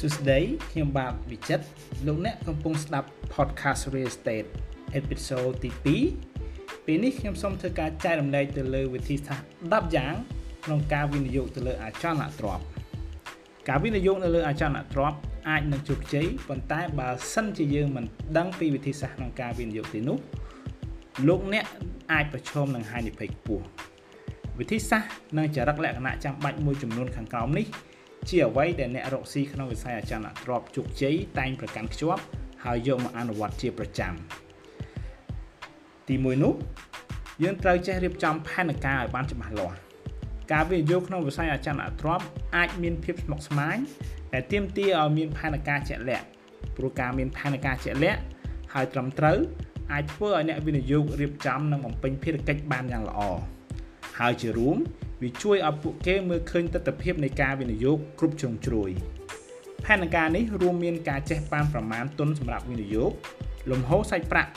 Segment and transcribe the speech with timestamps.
[0.00, 0.40] សួស្តី
[0.72, 1.64] ខ្ញុំបាទវិចិត្រ
[2.06, 4.48] លោកអ្នកកំពុងស្ដាប់ podcast Real Estate
[5.00, 5.70] episode ទី
[6.28, 10.14] 2ពេលនេះខ្ញុំសូមធ្វើការចែករំលែកទៅលើវិធីសាស្ត្រ10យ៉ាង
[10.64, 12.64] ក្នុងការវិនិយោគទៅលើអចលនទ្រព្យ
[13.68, 15.18] ការវិនិយោគនៅលើអចលនទ្រព្យ
[15.48, 18.04] អាចនឹងជោគជ័យប៉ុន្តែបើសិនជាយើងមិន
[18.38, 20.18] ដឹងពីវិធីសាស្ត្រក្នុងការវិនិយោគទេនោះ
[21.28, 21.64] លោកអ្នក
[22.12, 23.64] អាចប្រឈមនឹងហានិភ័យខ្ពស់
[24.58, 27.66] វិធីសាស្ត្រនិងចរិតលក្ខណៈចាំបាច់មួយចំនួនខាងក្រោមនេះ
[28.28, 32.22] ជាអ្វីដែលអ្នករកស៊ីក្នុងវិស័យអចលនទ្រព្យជោគជ័យតែងប្រកាន់ខ្ជាប់
[32.64, 34.12] ហើយយកមកអនុវត្តជាប្រចាំ
[36.08, 36.54] ទី1នោះ
[37.42, 39.76] យើងត្រូវចេះរៀបចំផែនការឲ្យបានច្បាស់លាស់
[40.52, 43.76] ការវិនិយោគក្នុងវិស័យអចលនទ្រព្យអាចមានភាពស្មុគស្មាញ
[44.32, 46.26] ដែលទាមទារឲ្យមានផែនការជាក់លាក់
[46.76, 48.20] ព្រោះការមានផែនការជាក់លាក់
[48.72, 49.38] ហើយត្រឹមត្រូវ
[49.92, 53.20] អាចធ្វើឲ្យអ្នកវិនិយោគរៀបចំនិងបំពេញភារកិច្ចបានយ៉ាងល្អ
[54.18, 54.76] ហើយជារួម
[55.22, 58.90] វាជួយឲ្យពួកគេមើលឃើញទស្សនវិជ្ជានៃការវិនិយោគគ្រប់ជ្រុងជ្រោយ
[59.86, 63.10] ផែនការនេះរួមមានការចេះបានប្រមាណទុនសម្រាប់វិនិយោគ
[63.70, 64.50] លំហូរសាច់ប្រាក់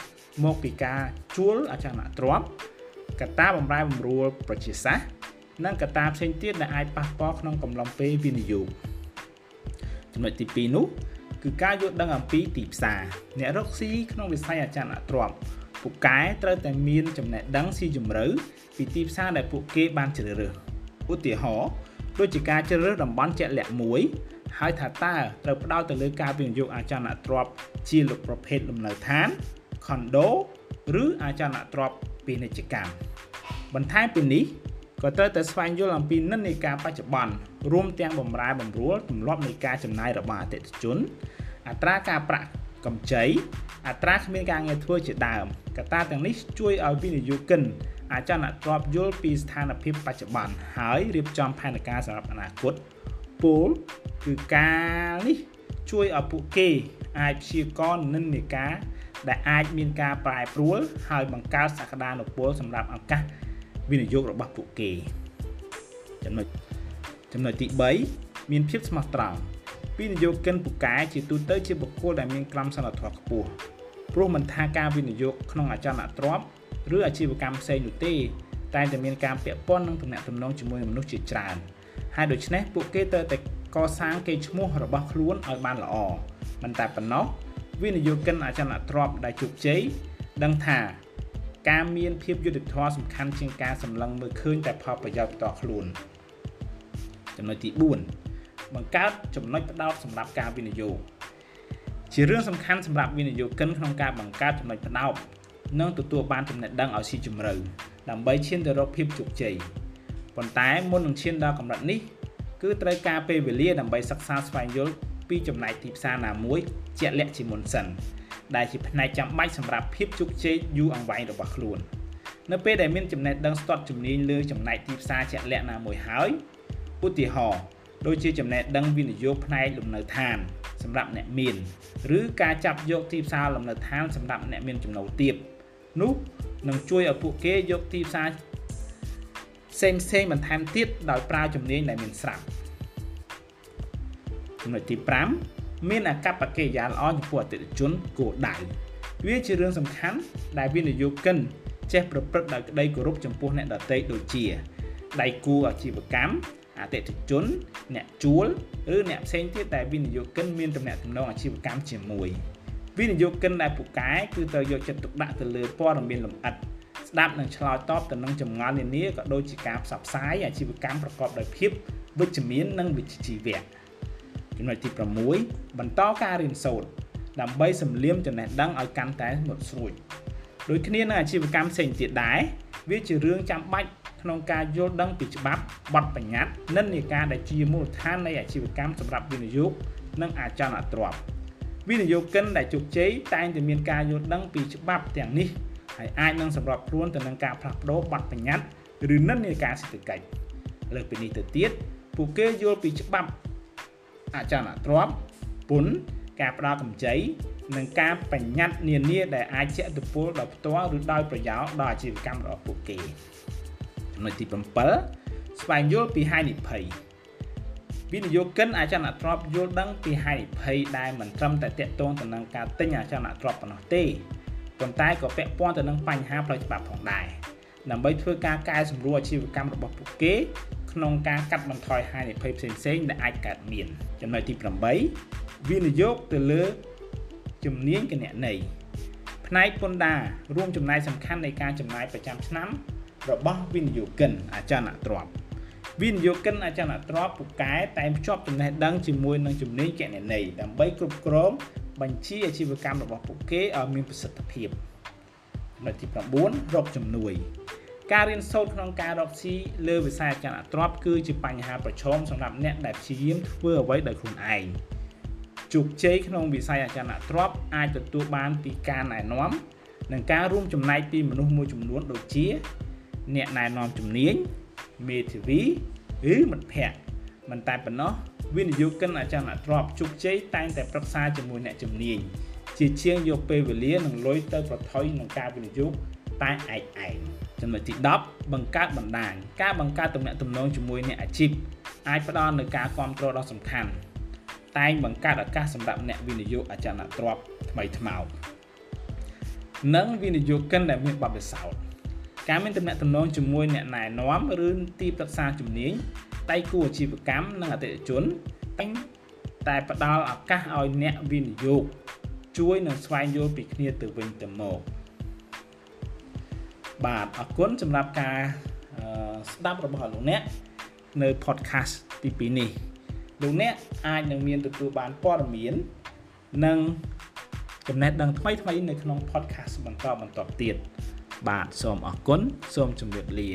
[0.43, 1.01] មកពីការ
[1.35, 2.45] ជួលអចលនទ្រព្យ
[3.21, 5.07] កត្តាបំរែបំរួលប្រជាសាស្ត្រ
[5.65, 8.67] និងកត្តាផ្សេងទៀតដែលអាចប៉ះពាល់ក្នុងកំឡុងពេលវិនិយោគ
[10.13, 10.85] ចំណុចទី2នោះ
[11.43, 13.01] គឺការយល់ដឹងអំពីទីផ្សារ
[13.39, 15.35] អ្នករកស៊ីក្នុងវិស័យអចលនទ្រព្យ
[15.83, 18.25] ពូកែត្រូវតែមានចំណេះដឹងស៊ីជម្រៅ
[18.77, 20.53] ពីទីផ្សារដែលពួកគេបានជ្រើសរើស
[21.13, 21.69] ឧទាហរណ៍
[22.19, 24.01] ដូចជាការជ្រើសរើសតំបន់ជាក់លាក់មួយ
[24.59, 27.51] ហើយថាតើត្រូវផ្ដោតទៅលើការវិនិយោគអចលនទ្រព្យ
[27.89, 29.27] ជាលុបប្រភេទលំនៅឋាន
[29.85, 30.27] condo
[31.01, 32.91] ឬអចលនទ្រព្យពាណិជ្ជកម្ម
[33.73, 34.43] បន្ថែមពីនេះ
[35.01, 37.33] ក៏ត្រូវតែស្វែងយល់អំពីនិន្នាការបច្ចុប្បន្ន
[37.71, 40.97] រួមទាំងបំរែបំរួលទម្លាប់នៃការចំណាយរបស់អតិថិជន
[41.69, 42.47] អត្រាការប្រាក់
[42.85, 43.23] កម្ចី
[43.87, 45.45] អត្រាគ្មានការងារធ្វើជាដើម
[45.77, 47.61] កត្តាទាំងនេះជួយឲ្យវិនិយោគិន
[48.11, 52.73] អាចចលនទ្រព្យយល់ពីស្ថានភាពបច្ចុប្បន្នហើយរៀបចំផែនការសម្រាប់អនាគត
[53.43, 53.69] ពូល
[54.25, 54.73] គឺកា
[55.11, 55.37] រនេះ
[55.91, 56.69] ជួយឲ្យពួកគេ
[57.19, 58.73] អាចព្យាករណ៍និន្នាការ
[59.27, 60.79] ដែលអាចមានការប្រែប្រួល
[61.09, 63.21] ហើយបង្កើតសក្តានុពលសម្រាប់ឱកាស
[63.91, 64.91] វិនិយោគរបស់ពួកគេ
[66.25, 66.45] ចំណុច
[67.33, 67.67] ចំណុចទី
[68.09, 69.37] 3មានភាពស្មោះត្រង់
[69.99, 73.49] វិនិយោគិនពូកែជាទូទៅជាបុគ្គលដែលមានក្រមសីលធម៌ខ្ពស់
[74.13, 76.45] ព្រោះមិនថាការវិនិយោគក្នុងអចលនទ្រព្យ
[76.95, 78.13] ឬអាជីវកម្មផ្សេងនោះទេ
[78.75, 81.55] តែតែមានការពាក់ព័ន្ធនឹងទំនាក់ទំនងជាមួយមនុស្សជាច្រើន
[82.15, 83.37] ហើយដូច្នេះពួកគេត្រូវតែ
[83.75, 85.95] កសាងកេរ្តិ៍ឈ្មោះរបស់ខ្លួនឲ្យបានល្អ
[86.63, 87.25] មិនតែប៉ុណ្ណោះ
[87.83, 89.81] វិនិយោគិនអចលនទ្រព្យដែលជោគជ័យ
[90.43, 90.79] ដឹងថា
[91.69, 95.85] ការមានភាពយុត្តិធម៌សំខាន់ជាងការសម្លឹងមើលឃើញតែផលប្រយោជន៍ផ្ទាល់ខ្លួន
[97.37, 100.97] ចំណុចទី4បង្កើតចំណុចផ្ដោតសម្រាប់ការវិនិយោគ
[102.15, 105.13] ជារឿងសំខាន់សម្រាប់វិនិយោគិនក្នុងការបង្កើតចំណុចផ្ដោត
[105.79, 107.53] និងទទួលបានចំណេះដឹងឲ្យស៊ីជម្រៅ
[108.09, 109.55] ដើម្បីឈានទៅរកភាពជោគជ័យ
[110.35, 111.99] ប៉ុន្តែមុននឹងឈានដល់កម្រិតនេះ
[112.61, 114.93] គឺត្រូវការពេលវេលាដើម្បីសិក្សាស្វែងយល់
[115.29, 116.59] ពីចំណែកទីផ្សារណាមួយ
[116.99, 117.85] ជាក់លាក់ជាមុនសិន
[118.55, 121.77] ដែលជាផ្នែកចាំបាច់សម្រាប់ភាពជោគជ័យយូរអង្វែងរបស់ខ្លួន
[122.51, 126.29] នៅពេលដែលមានចំណេះដឹងស្ទាត់ជំនាញលើចំណែកទីផ្សារជាក់លាក់ណាមួយហើយ
[127.05, 127.61] ឧទាហរណ៍
[128.07, 130.37] ដូចជាចំណេះដឹងវិនិយោគផ្នែកលំនៅឋាន
[130.83, 131.55] សម្រាប់អ្នកមាន
[132.17, 135.35] ឬការចាប់យកទីផ្សារលំនៅឋានសម្រាប់អ្នកមានចំណូលទាប
[136.01, 136.13] នោះ
[136.67, 138.29] នឹងជួយឲ្យពួកគេយកទីផ្សារ
[139.73, 142.43] ផ្សេងផ្សេងបន្ថែមទៀតដោយប្រើជំនាញដែលមានស្រាប់
[144.61, 144.95] ចំណុចទី
[145.43, 148.55] 5មានអកប្បកិរិយាល្អចំពោះអតិថិជនគោលដៅ
[149.27, 150.17] វាជារឿងសំខាន់
[150.59, 151.37] ដែលវិនិយោគិន
[151.93, 154.45] ចេះប្រព្រឹត្តដោយក្តីគោរពចំពោះអ្នកដទៃដូចជា
[155.21, 156.33] ដៃគូអាជីវកម្ម
[156.79, 157.43] អតិថិជន
[157.95, 158.45] អ្នកជួល
[158.95, 162.29] ឬអ្នកផ្សេងទៀតដែលវិនិយោគិនមានទំនាក់ទំនងអាជីវកម្មជាមួយ
[162.99, 166.53] វិនិយោគិនដែលពូកែគឺត្រូវយកចិត្តទុកដាក់ទៅលើព័ត៌មានលម្អិត
[167.09, 171.69] ស្ដាប់និងឆ្លើយតបទៅនឹងចម្ងល់នានាក៏ដូចជាការផ្សព្វផ្សាយអាជីវកម្មប្រកបដោយភាព
[172.19, 173.61] វិជ្ជមាននិងវិជ្ជាជីវៈ
[174.57, 174.89] ចំណុចទី
[175.35, 176.87] 6បន្តការរៀនសូត្រ
[177.41, 179.91] ដើម្បីសម្លៀមចំណេះដឹងឲ្យកាន់តែមុតស្រួច
[180.69, 182.39] ដូចគ្នានឹងអាជីវកម្មផ្សេងទៀតដែរ
[182.89, 183.89] វាជារឿងចាំបាច់
[184.23, 185.61] ក្នុងការយល់ដឹងពីច្បាប់
[185.93, 189.71] បទបញ្ញត្តិនិន្នាការដែលជាមូលដ្ឋាននៃអាជីវកម្មសម្រាប់វិនិយោគ
[190.21, 191.17] និងអចលនទ្រព្យ
[191.89, 195.47] វិនិយោគិនដែលជោគជ័យតែងតែមានការយល់ដឹងពីច្បាប់ទាំងនេះ
[195.97, 200.23] ហើយអាចនឹងសម្របខ្លួនទៅនឹងការផ្លាស់ប្ដូរបទបញ្ញត្តិឬនិន្នាការសេដ្ឋកិច្ច
[200.95, 201.71] លើពីនេះទៅទៀត
[202.17, 203.29] ពួកគេយល់ពីច្បាប់
[204.35, 205.13] អចលនទ្រព្យ
[205.69, 205.93] ពន្ធ
[206.41, 207.15] ការផ្ដល់កម្ចី
[207.77, 212.97] និងការបញ្ញត្តិនានាដែលអាចជះឥទ្ធិពលដល់ផ្ទាល់ឬដោយប្រយោជន៍ដល់អាជីវកម្មរបស់ពួកគេ
[214.15, 214.45] ចំណុចទី
[215.03, 216.83] 7ស្វែងយល់ពីហានិភ័យ
[218.13, 224.03] វិនិយោគិនអចលនទ្រព្យយល់ដឹងពីហានិភ័យដែលមិនត្រឹមតែតាក់ទងទៅនឹងការទិញអចលនទ្រព្យប៉ុណ្ណោះទេ
[224.79, 227.25] ប៉ុន្តែក៏ពាក់ព័ន្ធទៅនឹងបញ្ហាផ្លូវច្បាប់ផងដែរ
[227.91, 230.33] ដើម្បីធ្វើការកែសម្រួលអាជីវកម្មរបស់ពួកគេ
[230.91, 233.87] ក្នុងការកាត់បន្ថយហានិភ័យផ្សេងៗដែលអាចកើតមាន
[234.21, 234.53] ចំណុចទី
[235.11, 236.63] 8វិនិយោគទៅលើ
[237.65, 238.61] ជំនាញគណនេយ្យ
[239.47, 240.19] ផ្នែកពន្ធដារ
[240.55, 242.67] រួមចំណែកសំខាន់នៃការចំណាយប្រចាំឆ្នាំ
[243.31, 245.31] របស់វិនិយោគិនអចលនទ្រព្យ
[246.01, 251.51] វិនិយោគិនអចលនទ្រព្យពូកែតែងភ្ជាប់ចំណេះដឹងជាមួយនឹងជំនាញគណនេយ្យដើម្បីគ្រប់គ្រង
[252.01, 254.69] បញ្ជីអាជីវកម្មរបស់ពួកគេឲ្យមានប្រសិទ្ធភាព
[255.75, 256.05] ចំណុចទី
[256.41, 257.33] 9រកជំនួយ
[258.11, 259.55] ការរៀនសូត្រក្នុងការរកស៊ី
[259.87, 264.65] លើវិស័យអចលនទ្រព្យគឺជាបញ្ហាប្រឈមសម្រាប់អ្នកដែលព្យាយាមធ្វើអ្វីដោយខ្លួនឯង
[265.73, 269.51] ជោគជ័យក្នុងវិស័យអចលនទ្រព្យអាចទទួលបានពីការណែនាំ
[270.11, 272.47] និងការរួមចំណែកពីមនុស្សមួយចំនួនដូចជា
[273.35, 274.35] អ្នកណែនាំជំនាញ
[275.07, 275.61] មេធាវី
[276.33, 276.97] ឬមិត្តភ័ក្តិ
[277.49, 278.11] មិនតែប៉ុណ្ណោះ
[278.55, 282.19] វិនិយោគិនអចលនទ្រព្យជោគជ័យតែងតែប្រឹក្សាជាមួយអ្នកជំនាញ
[282.77, 285.91] ជាជាងយកពេលវេលានិងលុយទៅប្រថុយនឹងការវិនិយោគ
[286.43, 287.17] តែឯកឯង
[287.61, 287.93] ចំណុចទី
[288.23, 291.49] 10បង្កើតបណ្ដាញការបង្កើតទំនាក់ទំនងជាមួយអ្នកអាជីព
[292.09, 293.91] អាចផ្ដល់នូវការគ្រប់គ្រងដ៏សំខាន់
[294.77, 297.41] តែងបង្កើតឱកាសសម្រាប់អ្នកវិនិយោគអចលនទ្រព្យ
[297.71, 298.23] ថ្មីថ្មោង
[299.95, 301.79] និងវិនិយោគិនដែលមានបទពិសោធន៍
[302.49, 304.69] ការមានទំនាក់ទំនងជាមួយអ្នកណែនាំឬ
[305.01, 305.93] ទីប្រឹក្សាជំនាញ
[306.51, 308.23] ដៃគូអាជីវកម្មនិងអតិថិជន
[308.79, 308.89] តែង
[309.67, 311.83] តែផ្ដល់ឱកាសឲ្យអ្នកវិនិយោគ
[312.57, 314.79] ជួយនឹងស្វែងយល់ពីគ្នាទៅវិញទៅមក
[317.05, 318.37] បាទអរគុណសម្រាប់ការ
[319.51, 320.41] ស្ដាប់របស់លោកអ្នក
[321.21, 321.93] នៅ podcast
[322.23, 322.69] ទី2នេះ
[323.41, 323.73] លោកអ្នក
[324.07, 325.73] អាចនឹងមានទទួលបានព័ត៌មាន
[326.65, 326.77] និង
[327.87, 330.75] ចំណេះដឹងថ្មីៗនៅក្នុង podcast បន្តបន្តទៀត
[331.49, 332.41] បាទសូមអរគុណ
[332.75, 333.49] សូមជម្រាបលា